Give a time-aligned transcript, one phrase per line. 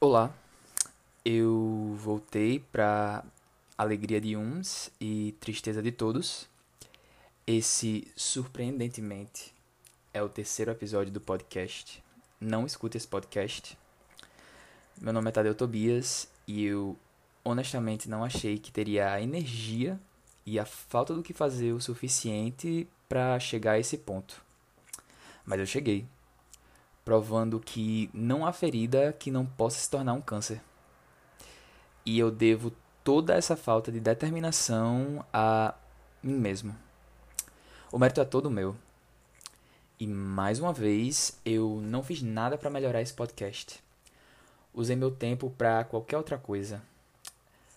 [0.00, 0.32] Olá,
[1.24, 3.24] eu voltei para
[3.76, 6.48] alegria de uns e tristeza de todos.
[7.44, 9.52] Esse, surpreendentemente,
[10.14, 12.00] é o terceiro episódio do podcast.
[12.40, 13.76] Não escute esse podcast.
[15.00, 16.96] Meu nome é Tadeu Tobias e eu
[17.42, 19.98] honestamente não achei que teria a energia
[20.46, 24.40] e a falta do que fazer o suficiente para chegar a esse ponto.
[25.44, 26.06] Mas eu cheguei,
[27.08, 30.60] provando que não há ferida que não possa se tornar um câncer.
[32.04, 32.70] E eu devo
[33.02, 35.74] toda essa falta de determinação a
[36.22, 36.76] mim mesmo.
[37.90, 38.76] O mérito é todo meu.
[39.98, 43.82] E mais uma vez, eu não fiz nada para melhorar esse podcast.
[44.74, 46.82] Usei meu tempo para qualquer outra coisa.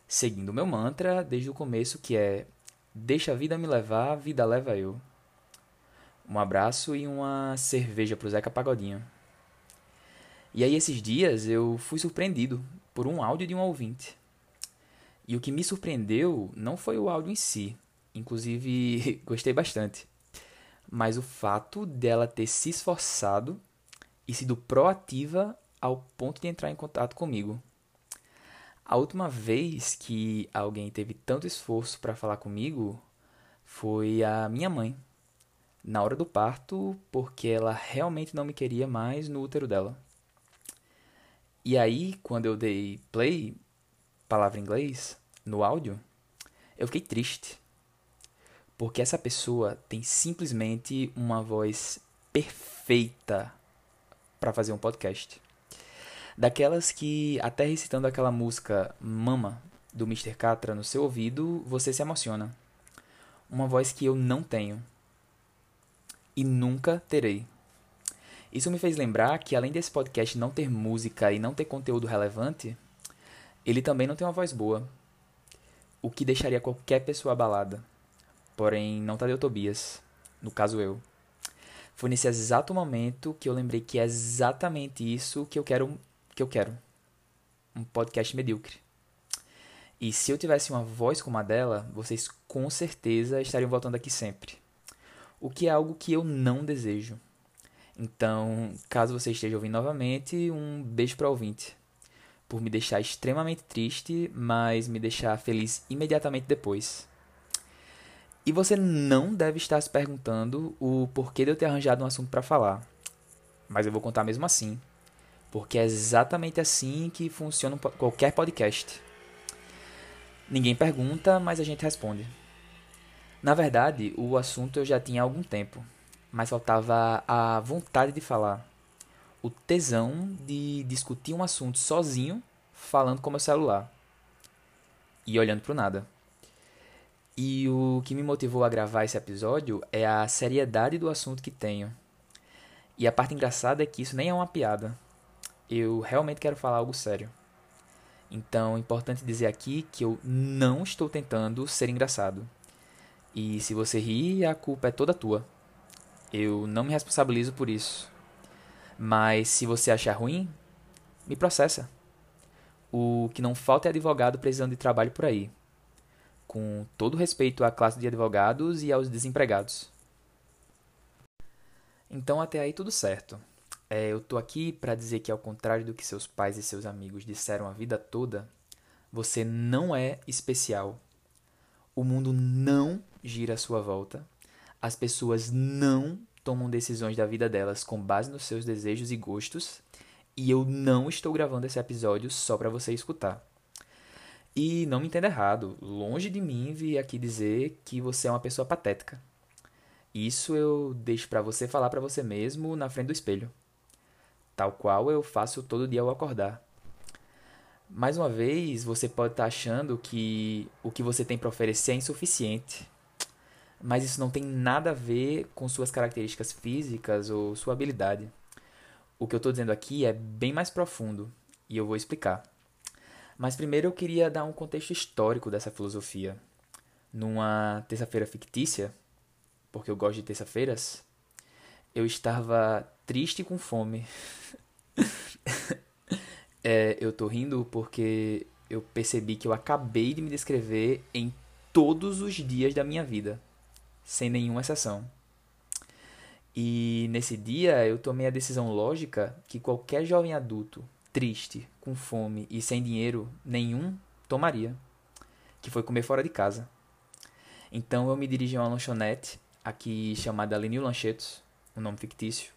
[0.09, 2.45] Seguindo meu mantra desde o começo, que é:
[2.93, 4.99] Deixa a vida me levar, a vida leva eu.
[6.29, 9.02] Um abraço e uma cerveja pro Zeca Pagodinho.
[10.54, 12.62] E aí, esses dias, eu fui surpreendido
[12.94, 14.18] por um áudio de um ouvinte.
[15.26, 17.77] E o que me surpreendeu não foi o áudio em si,
[18.13, 20.05] inclusive gostei bastante,
[20.91, 23.58] mas o fato dela ter se esforçado
[24.27, 27.62] e sido proativa ao ponto de entrar em contato comigo.
[28.84, 33.02] A última vez que alguém teve tanto esforço para falar comigo
[33.63, 34.98] foi a minha mãe,
[35.82, 39.98] na hora do parto, porque ela realmente não me queria mais no útero dela.
[41.63, 43.55] E aí, quando eu dei play,
[44.27, 45.99] palavra em inglês, no áudio,
[46.77, 47.59] eu fiquei triste.
[48.77, 51.99] Porque essa pessoa tem simplesmente uma voz
[52.34, 53.53] perfeita
[54.40, 55.40] para fazer um podcast.
[56.35, 59.62] Daquelas que, até recitando aquela música Mama
[59.93, 60.34] do Mr.
[60.34, 62.55] Catra no seu ouvido, você se emociona.
[63.48, 64.81] Uma voz que eu não tenho.
[66.35, 67.46] E nunca terei.
[68.52, 72.06] Isso me fez lembrar que, além desse podcast não ter música e não ter conteúdo
[72.06, 72.75] relevante,
[73.66, 74.88] ele também não tem uma voz boa.
[76.02, 77.84] O que deixaria qualquer pessoa abalada.
[78.58, 80.02] Porém, não Tadeu Tobias.
[80.42, 81.02] No caso, eu.
[81.96, 85.98] Foi nesse exato momento que eu lembrei que é exatamente isso que eu quero.
[86.36, 86.78] Que eu quero.
[87.75, 88.78] Um podcast medíocre.
[90.00, 94.09] E se eu tivesse uma voz como a dela, vocês com certeza estariam voltando aqui
[94.09, 94.58] sempre.
[95.40, 97.20] O que é algo que eu não desejo.
[98.01, 101.78] Então, caso você esteja ouvindo novamente, um beijo para o ouvinte.
[102.50, 107.07] Por me deixar extremamente triste, mas me deixar feliz imediatamente depois.
[108.44, 112.31] E você não deve estar se perguntando o porquê de eu ter arranjado um assunto
[112.31, 112.81] para falar.
[113.69, 114.81] Mas eu vou contar mesmo assim.
[115.51, 119.00] Porque é exatamente assim que funciona qualquer podcast.
[120.50, 122.25] Ninguém pergunta, mas a gente responde.
[123.44, 125.85] Na verdade, o assunto eu já tinha há algum tempo
[126.31, 128.66] mas faltava a vontade de falar,
[129.42, 132.42] o tesão de discutir um assunto sozinho,
[132.74, 133.92] falando com meu celular
[135.25, 136.06] e olhando para o nada.
[137.36, 141.52] E o que me motivou a gravar esse episódio é a seriedade do assunto que
[141.52, 141.92] tenho.
[142.98, 144.98] E a parte engraçada é que isso nem é uma piada.
[145.69, 147.30] Eu realmente quero falar algo sério.
[148.30, 152.48] Então, é importante dizer aqui que eu não estou tentando ser engraçado.
[153.34, 155.46] E se você rir, a culpa é toda tua.
[156.31, 158.09] Eu não me responsabilizo por isso.
[158.97, 160.50] Mas se você achar ruim,
[161.28, 161.90] me processa.
[162.92, 165.50] O que não falta é advogado precisando de trabalho por aí.
[166.47, 169.92] Com todo respeito à classe de advogados e aos desempregados.
[172.09, 173.40] Então até aí tudo certo.
[173.90, 176.86] É, eu tô aqui para dizer que ao contrário do que seus pais e seus
[176.86, 178.48] amigos disseram a vida toda,
[179.12, 181.00] você não é especial.
[181.94, 184.25] O mundo não gira à sua volta
[184.81, 189.81] as pessoas não tomam decisões da vida delas com base nos seus desejos e gostos,
[190.36, 193.46] e eu não estou gravando esse episódio só para você escutar.
[194.56, 198.40] E não me entenda errado, longe de mim vir aqui dizer que você é uma
[198.40, 199.22] pessoa patética.
[200.14, 203.52] Isso eu deixo para você falar para você mesmo na frente do espelho.
[204.56, 206.62] Tal qual eu faço todo dia ao acordar.
[207.89, 211.92] Mais uma vez, você pode estar tá achando que o que você tem para oferecer
[211.92, 212.89] é insuficiente
[213.81, 218.31] mas isso não tem nada a ver com suas características físicas ou sua habilidade.
[219.18, 221.31] O que eu estou dizendo aqui é bem mais profundo
[221.68, 222.44] e eu vou explicar.
[223.38, 226.38] Mas primeiro eu queria dar um contexto histórico dessa filosofia.
[227.12, 228.94] Numa terça-feira fictícia,
[229.72, 231.04] porque eu gosto de terça-feiras,
[231.94, 234.06] eu estava triste e com fome.
[236.63, 241.33] é, eu tô rindo porque eu percebi que eu acabei de me descrever em
[241.74, 243.39] todos os dias da minha vida
[244.12, 245.10] sem nenhuma exceção.
[246.54, 252.46] E nesse dia eu tomei a decisão lógica que qualquer jovem adulto triste, com fome
[252.50, 253.98] e sem dinheiro nenhum
[254.28, 254.75] tomaria,
[255.62, 256.68] que foi comer fora de casa.
[257.72, 261.42] Então eu me dirigi a uma lanchonete, aqui chamada Lenil Lanchetos,
[261.75, 262.52] um nome fictício.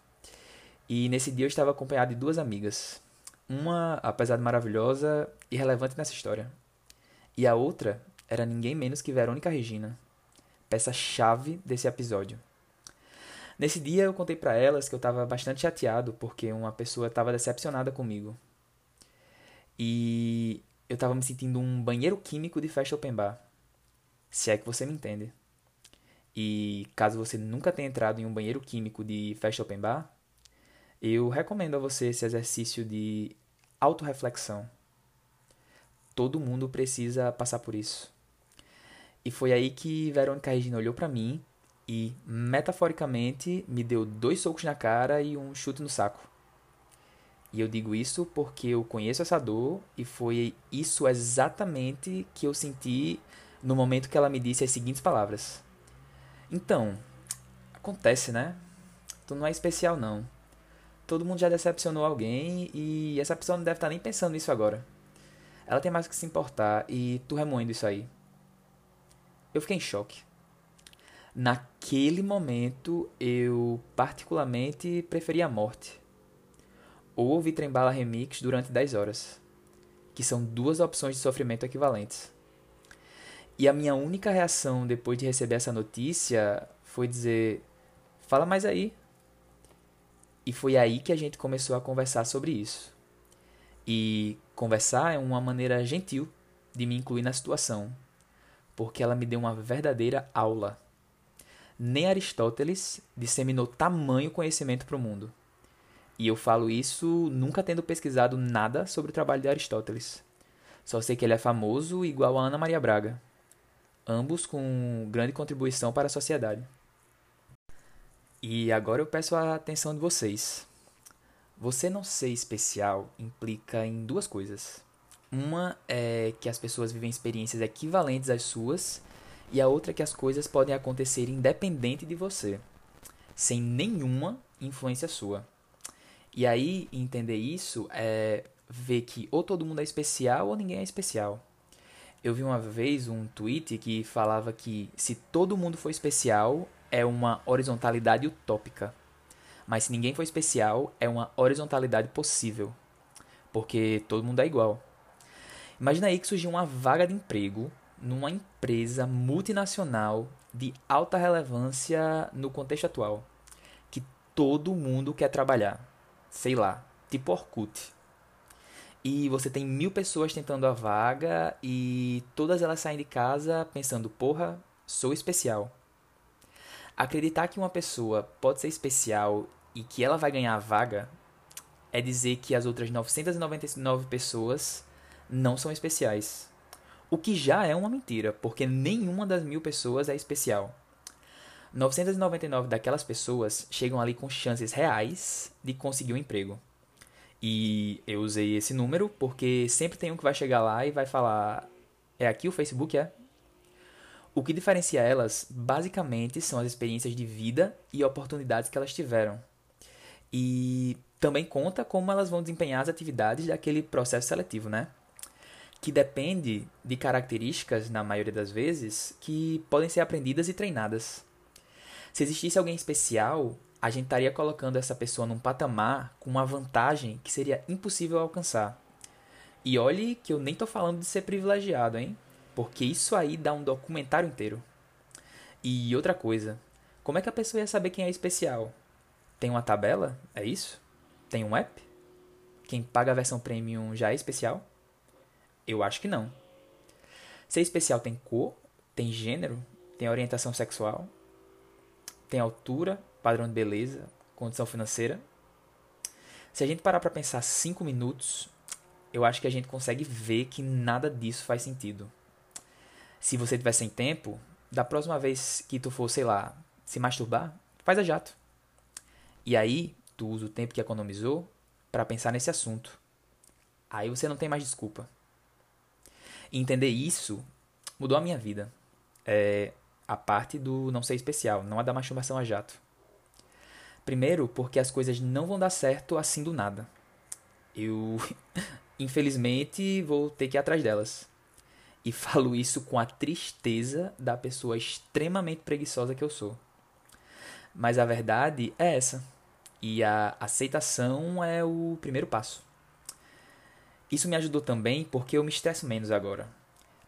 [0.89, 3.01] E nesse dia eu estava acompanhado de duas amigas.
[3.49, 6.51] Uma, apesar de maravilhosa, irrelevante nessa história.
[7.37, 9.97] E a outra era ninguém menos que Verônica Regina,
[10.69, 12.39] peça-chave desse episódio.
[13.59, 17.33] Nesse dia eu contei para elas que eu estava bastante chateado porque uma pessoa estava
[17.33, 18.37] decepcionada comigo.
[19.79, 23.41] E eu estava me sentindo um banheiro químico de festa open bar.
[24.31, 25.33] Se é que você me entende.
[26.35, 30.11] E caso você nunca tenha entrado em um banheiro químico de festa open bar,
[31.01, 33.37] eu recomendo a você esse exercício de
[33.81, 34.69] autorreflexão.
[36.15, 38.14] Todo mundo precisa passar por isso.
[39.25, 41.43] E foi aí que Verônica Regina olhou para mim
[41.89, 46.29] e, metaforicamente, me deu dois socos na cara e um chute no saco.
[47.53, 52.53] E eu digo isso porque eu conheço essa dor e foi isso exatamente que eu
[52.53, 53.21] senti
[53.63, 55.63] no momento que ela me disse as seguintes palavras:
[56.51, 56.99] Então,
[57.73, 58.57] acontece, né?
[59.27, 60.29] Tu não é especial, não.
[61.07, 64.85] Todo mundo já decepcionou alguém e essa pessoa não deve estar nem pensando nisso agora.
[65.67, 68.07] Ela tem mais que se importar e tu remoendo isso aí.
[69.55, 70.25] Eu fiquei em choque.
[71.35, 76.01] Naquele momento, eu particularmente preferi a morte.
[77.15, 79.41] Ou ouvir Trembala Remix durante 10 horas,
[80.13, 82.33] que são duas opções de sofrimento equivalentes.
[83.57, 87.65] E a minha única reação depois de receber essa notícia foi dizer:
[88.23, 88.93] fala mais aí.
[90.45, 92.93] E foi aí que a gente começou a conversar sobre isso.
[93.87, 96.29] E conversar é uma maneira gentil
[96.75, 97.95] de me incluir na situação,
[98.77, 100.79] porque ela me deu uma verdadeira aula.
[101.79, 105.33] Nem Aristóteles disseminou tamanho conhecimento para o mundo.
[106.19, 110.23] E eu falo isso nunca tendo pesquisado nada sobre o trabalho de Aristóteles.
[110.85, 113.21] Só sei que ele é famoso igual a Ana Maria Braga
[114.07, 116.67] ambos com grande contribuição para a sociedade.
[118.43, 120.67] E agora eu peço a atenção de vocês.
[121.57, 124.84] Você não ser especial implica em duas coisas.
[125.35, 129.03] Uma é que as pessoas vivem experiências equivalentes às suas,
[129.51, 132.61] e a outra é que as coisas podem acontecer independente de você,
[133.35, 135.45] sem nenhuma influência sua.
[136.33, 140.83] E aí, entender isso é ver que ou todo mundo é especial ou ninguém é
[140.85, 141.45] especial.
[142.23, 147.05] Eu vi uma vez um tweet que falava que se todo mundo for especial, é
[147.05, 148.95] uma horizontalidade utópica.
[149.67, 152.73] Mas se ninguém for especial, é uma horizontalidade possível.
[153.53, 154.81] Porque todo mundo é igual.
[155.81, 162.51] Imagina aí que surgiu uma vaga de emprego numa empresa multinacional de alta relevância no
[162.51, 163.25] contexto atual.
[163.91, 164.03] Que
[164.35, 165.81] todo mundo quer trabalhar.
[166.31, 167.95] Sei lá, tipo Orkut
[169.05, 174.09] e você tem mil pessoas tentando a vaga e todas elas saem de casa pensando,
[174.09, 175.71] porra, sou especial.
[176.97, 181.07] Acreditar que uma pessoa pode ser especial e que ela vai ganhar a vaga
[181.93, 184.83] é dizer que as outras 999 pessoas
[185.29, 186.49] não são especiais.
[187.11, 190.75] O que já é uma mentira, porque nenhuma das mil pessoas é especial.
[191.73, 196.59] 999 daquelas pessoas chegam ali com chances reais de conseguir um emprego.
[197.43, 201.05] E eu usei esse número porque sempre tem um que vai chegar lá e vai
[201.05, 201.69] falar:
[202.19, 202.97] é aqui o Facebook?
[202.97, 203.13] É?
[204.35, 209.41] O que diferencia elas, basicamente, são as experiências de vida e oportunidades que elas tiveram.
[210.33, 214.89] E também conta como elas vão desempenhar as atividades daquele processo seletivo, né?
[215.85, 221.23] Que depende de características, na maioria das vezes, que podem ser aprendidas e treinadas.
[222.11, 227.21] Se existisse alguém especial, a gente estaria colocando essa pessoa num patamar com uma vantagem
[227.23, 228.83] que seria impossível alcançar.
[229.63, 232.17] E olhe que eu nem estou falando de ser privilegiado, hein?
[232.55, 234.63] Porque isso aí dá um documentário inteiro.
[235.63, 236.59] E outra coisa,
[237.03, 238.73] como é que a pessoa ia saber quem é especial?
[239.39, 240.19] Tem uma tabela?
[240.35, 240.81] É isso?
[241.29, 241.83] Tem um app?
[242.67, 244.67] Quem paga a versão premium já é especial?
[245.67, 246.31] Eu acho que não.
[247.49, 248.55] Ser especial tem cor,
[248.95, 249.65] tem gênero,
[249.99, 251.09] tem orientação sexual,
[252.29, 255.21] tem altura, padrão de beleza, condição financeira.
[256.53, 258.49] Se a gente parar para pensar cinco minutos,
[259.13, 262.11] eu acho que a gente consegue ver que nada disso faz sentido.
[263.21, 264.39] Se você tiver sem tempo,
[264.71, 267.55] da próxima vez que tu for, sei lá, se masturbar,
[267.85, 268.37] faz a jato.
[269.47, 271.51] E aí, tu usa o tempo que economizou
[271.93, 272.99] para pensar nesse assunto.
[273.89, 275.09] Aí você não tem mais desculpa.
[276.57, 277.45] Entender isso
[277.99, 278.73] mudou a minha vida.
[279.27, 279.73] É
[280.07, 282.75] a parte do não ser especial, não a da masturbação a jato.
[284.05, 286.87] Primeiro, porque as coisas não vão dar certo assim do nada.
[287.75, 288.19] Eu,
[289.01, 291.27] infelizmente, vou ter que ir atrás delas.
[292.05, 296.57] E falo isso com a tristeza da pessoa extremamente preguiçosa que eu sou.
[297.75, 299.25] Mas a verdade é essa.
[299.83, 302.63] E a aceitação é o primeiro passo.
[304.15, 306.47] Isso me ajudou também porque eu me estresso menos agora.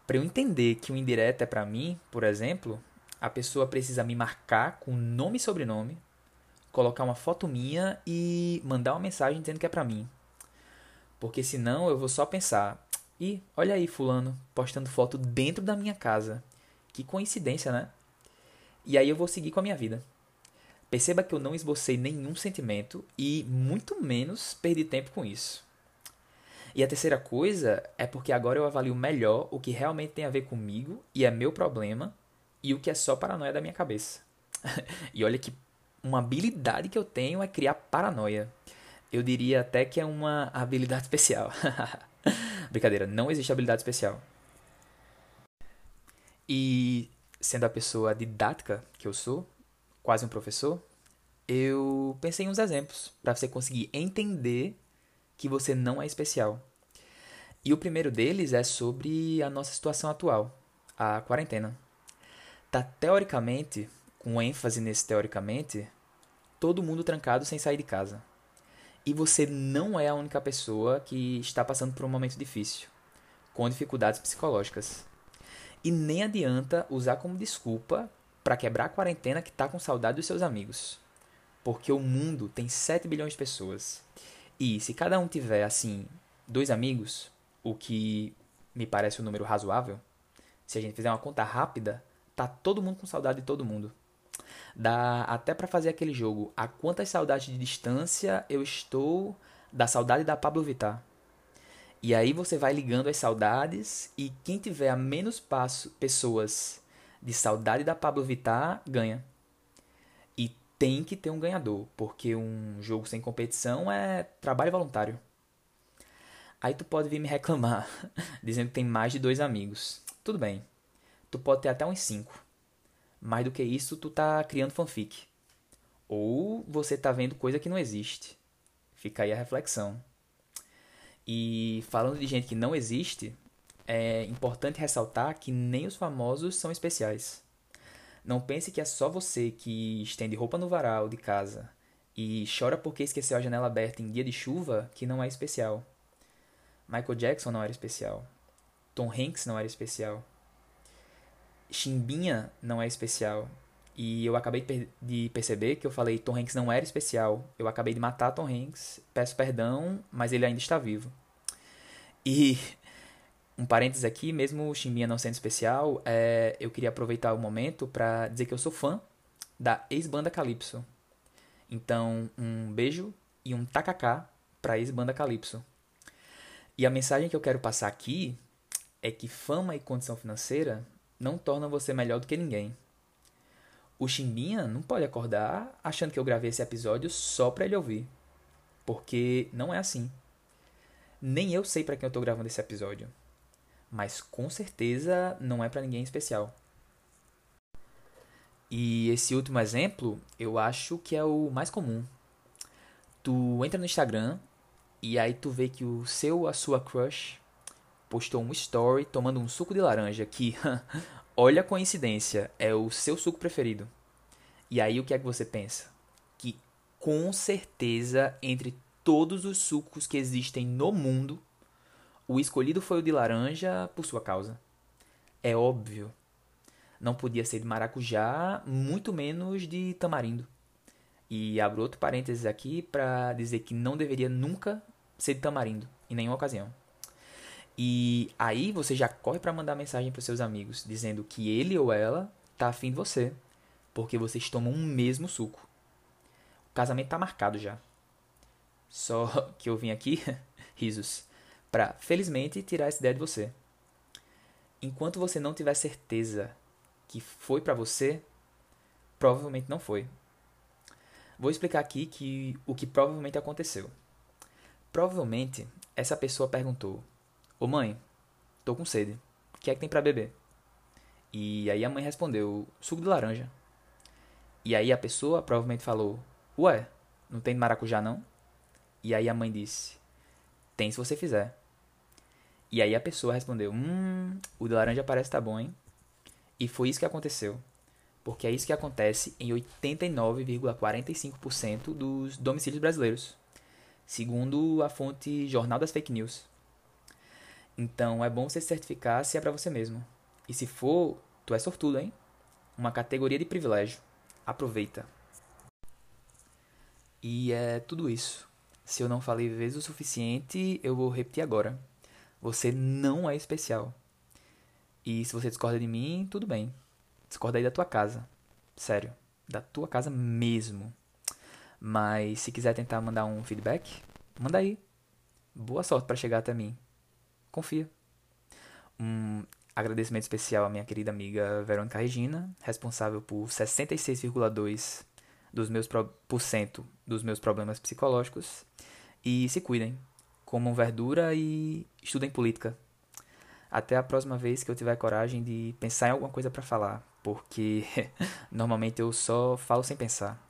[0.05, 2.83] Para eu entender que o indireto é para mim, por exemplo,
[3.21, 5.97] a pessoa precisa me marcar com nome e sobrenome,
[6.69, 10.05] colocar uma foto minha e mandar uma mensagem dizendo que é para mim.
[11.17, 12.85] Porque senão eu vou só pensar,
[13.17, 16.43] e olha aí fulano postando foto dentro da minha casa.
[16.91, 17.87] Que coincidência, né?
[18.85, 20.03] E aí eu vou seguir com a minha vida.
[20.91, 25.65] Perceba que eu não esbocei nenhum sentimento e muito menos perdi tempo com isso.
[26.75, 30.29] E a terceira coisa é porque agora eu avalio melhor o que realmente tem a
[30.29, 32.13] ver comigo e é meu problema
[32.61, 34.21] e o que é só paranoia da minha cabeça.
[35.13, 35.53] e olha que
[36.03, 38.51] uma habilidade que eu tenho é criar paranoia.
[39.11, 41.51] Eu diria até que é uma habilidade especial.
[42.69, 44.21] Brincadeira, não existe habilidade especial.
[46.47, 47.09] E
[47.39, 49.47] sendo a pessoa didática que eu sou,
[50.01, 50.81] quase um professor,
[51.47, 54.77] eu pensei em uns exemplos para você conseguir entender
[55.37, 56.59] que você não é especial.
[57.63, 60.57] E o primeiro deles é sobre a nossa situação atual,
[60.97, 61.77] a quarentena.
[62.71, 63.89] Tá teoricamente,
[64.19, 65.87] com ênfase nesse teoricamente,
[66.59, 68.21] todo mundo trancado sem sair de casa.
[69.05, 72.89] E você não é a única pessoa que está passando por um momento difícil,
[73.53, 75.05] com dificuldades psicológicas.
[75.83, 78.09] E nem adianta usar como desculpa
[78.43, 80.99] para quebrar a quarentena que está com saudade dos seus amigos.
[81.63, 84.01] Porque o mundo tem 7 bilhões de pessoas.
[84.59, 86.05] E se cada um tiver, assim,
[86.47, 87.31] dois amigos,
[87.63, 88.33] o que
[88.73, 89.99] me parece um número razoável,
[90.65, 92.03] se a gente fizer uma conta rápida,
[92.35, 93.91] tá todo mundo com saudade de todo mundo.
[94.75, 96.53] Dá até para fazer aquele jogo.
[96.55, 99.35] A quantas saudades de distância eu estou
[99.71, 101.01] da saudade da Pablo Vittar.
[102.01, 106.79] E aí você vai ligando as saudades e quem tiver a menos passo, pessoas
[107.21, 109.23] de saudade da Pablo Vittar ganha.
[110.77, 115.19] Tem que ter um ganhador, porque um jogo sem competição é trabalho voluntário.
[116.61, 117.87] Aí tu pode vir me reclamar,
[118.43, 120.01] dizendo que tem mais de dois amigos.
[120.23, 120.63] Tudo bem.
[121.29, 122.43] Tu pode ter até uns cinco.
[123.21, 125.23] Mais do que isso, tu tá criando fanfic.
[126.07, 128.37] Ou você tá vendo coisa que não existe.
[128.95, 130.01] Fica aí a reflexão.
[131.27, 133.35] E falando de gente que não existe,
[133.85, 137.43] é importante ressaltar que nem os famosos são especiais.
[138.27, 141.69] Não pense que é só você que estende roupa no varal de casa
[142.15, 145.81] e chora porque esqueceu a janela aberta em dia de chuva que não é especial.
[146.89, 148.27] Michael Jackson não era especial.
[148.93, 150.21] Tom Hanks não era especial.
[151.71, 153.49] Chimbinha não é especial.
[153.95, 157.49] E eu acabei de perceber que eu falei Tom Hanks não era especial.
[157.57, 158.99] Eu acabei de matar Tom Hanks.
[159.13, 161.09] Peço perdão, mas ele ainda está vivo.
[162.25, 162.57] E
[163.57, 167.87] um parênteses aqui, mesmo o Chimbinha não sendo especial, é, eu queria aproveitar o momento
[167.87, 169.01] para dizer que eu sou fã
[169.59, 170.85] da ex-banda Calypso.
[171.69, 174.29] Então, um beijo e um tacacá
[174.61, 175.63] para ex-banda Calypso.
[176.77, 178.37] E a mensagem que eu quero passar aqui
[179.01, 180.85] é que fama e condição financeira
[181.19, 182.75] não torna você melhor do que ninguém.
[183.97, 188.07] O Chimbinha não pode acordar achando que eu gravei esse episódio só para ele ouvir.
[188.85, 190.11] Porque não é assim.
[191.19, 193.09] Nem eu sei para quem eu tô gravando esse episódio.
[193.91, 196.53] Mas com certeza não é para ninguém especial.
[198.69, 202.03] E esse último exemplo, eu acho que é o mais comum.
[203.23, 204.37] Tu entra no Instagram
[205.01, 207.39] e aí tu vê que o seu a sua crush
[208.09, 210.55] postou um story tomando um suco de laranja que,
[211.35, 213.87] olha a coincidência, é o seu suco preferido.
[214.69, 215.89] E aí o que é que você pensa?
[216.37, 216.57] Que
[216.99, 221.41] com certeza entre todos os sucos que existem no mundo,
[222.27, 224.59] o escolhido foi o de laranja por sua causa.
[225.41, 226.13] É óbvio.
[226.99, 230.47] Não podia ser de maracujá, muito menos de tamarindo.
[231.29, 234.81] E abro outro parênteses aqui para dizer que não deveria nunca
[235.17, 236.73] ser de tamarindo, em nenhuma ocasião.
[237.77, 241.93] E aí você já corre para mandar mensagem para seus amigos dizendo que ele ou
[241.93, 243.31] ela tá afim de você,
[243.93, 245.67] porque vocês tomam um mesmo suco.
[246.71, 247.77] O casamento tá marcado já.
[248.89, 249.27] Só
[249.59, 250.23] que eu vim aqui,
[250.75, 251.25] risos,
[251.71, 253.51] para felizmente tirar essa ideia de você.
[254.81, 256.55] Enquanto você não tiver certeza
[257.07, 258.21] que foi para você,
[259.17, 260.07] provavelmente não foi.
[261.39, 263.89] Vou explicar aqui que o que provavelmente aconteceu.
[264.91, 267.03] Provavelmente essa pessoa perguntou:
[267.59, 267.99] Ô mãe,
[268.65, 269.19] tô com sede.
[269.55, 270.33] O que é que tem para beber?
[271.31, 273.49] E aí a mãe respondeu: suco de laranja.
[274.65, 276.19] E aí a pessoa provavelmente falou:
[276.57, 276.87] Ué,
[277.29, 278.23] não tem maracujá não?
[279.03, 279.97] E aí a mãe disse:
[280.77, 281.57] Tem se você fizer.
[282.71, 285.75] E aí a pessoa respondeu: Hum, o de laranja parece tá bom, hein?
[286.59, 287.59] E foi isso que aconteceu.
[288.23, 293.35] Porque é isso que acontece em 89,45% dos domicílios brasileiros,
[294.05, 296.43] segundo a fonte Jornal das Fake News.
[297.77, 300.05] Então é bom você certificar se é para você mesmo.
[300.47, 302.11] E se for, tu é sortudo, hein?
[302.77, 303.99] Uma categoria de privilégio.
[304.45, 305.05] Aproveita.
[307.21, 308.46] E é tudo isso.
[308.87, 311.77] Se eu não falei vezes o suficiente, eu vou repetir agora.
[312.41, 313.93] Você não é especial.
[315.05, 316.73] E se você discorda de mim, tudo bem.
[317.27, 318.25] Discorda aí da tua casa.
[318.77, 319.13] Sério.
[319.45, 320.93] Da tua casa mesmo.
[321.81, 324.01] Mas se quiser tentar mandar um feedback,
[324.39, 324.79] manda aí.
[325.53, 326.73] Boa sorte para chegar até mim.
[327.51, 327.89] Confia.
[328.97, 329.43] Um
[329.75, 335.03] agradecimento especial à minha querida amiga Verônica Regina, responsável por 66,2%
[335.57, 335.89] dos meus,
[336.27, 338.65] por cento dos meus problemas psicológicos.
[339.25, 339.97] E se cuidem.
[340.45, 342.77] Comam verdura e estudem política.
[343.69, 347.05] Até a próxima vez que eu tiver coragem de pensar em alguma coisa para falar,
[347.21, 347.83] porque
[348.49, 350.41] normalmente eu só falo sem pensar.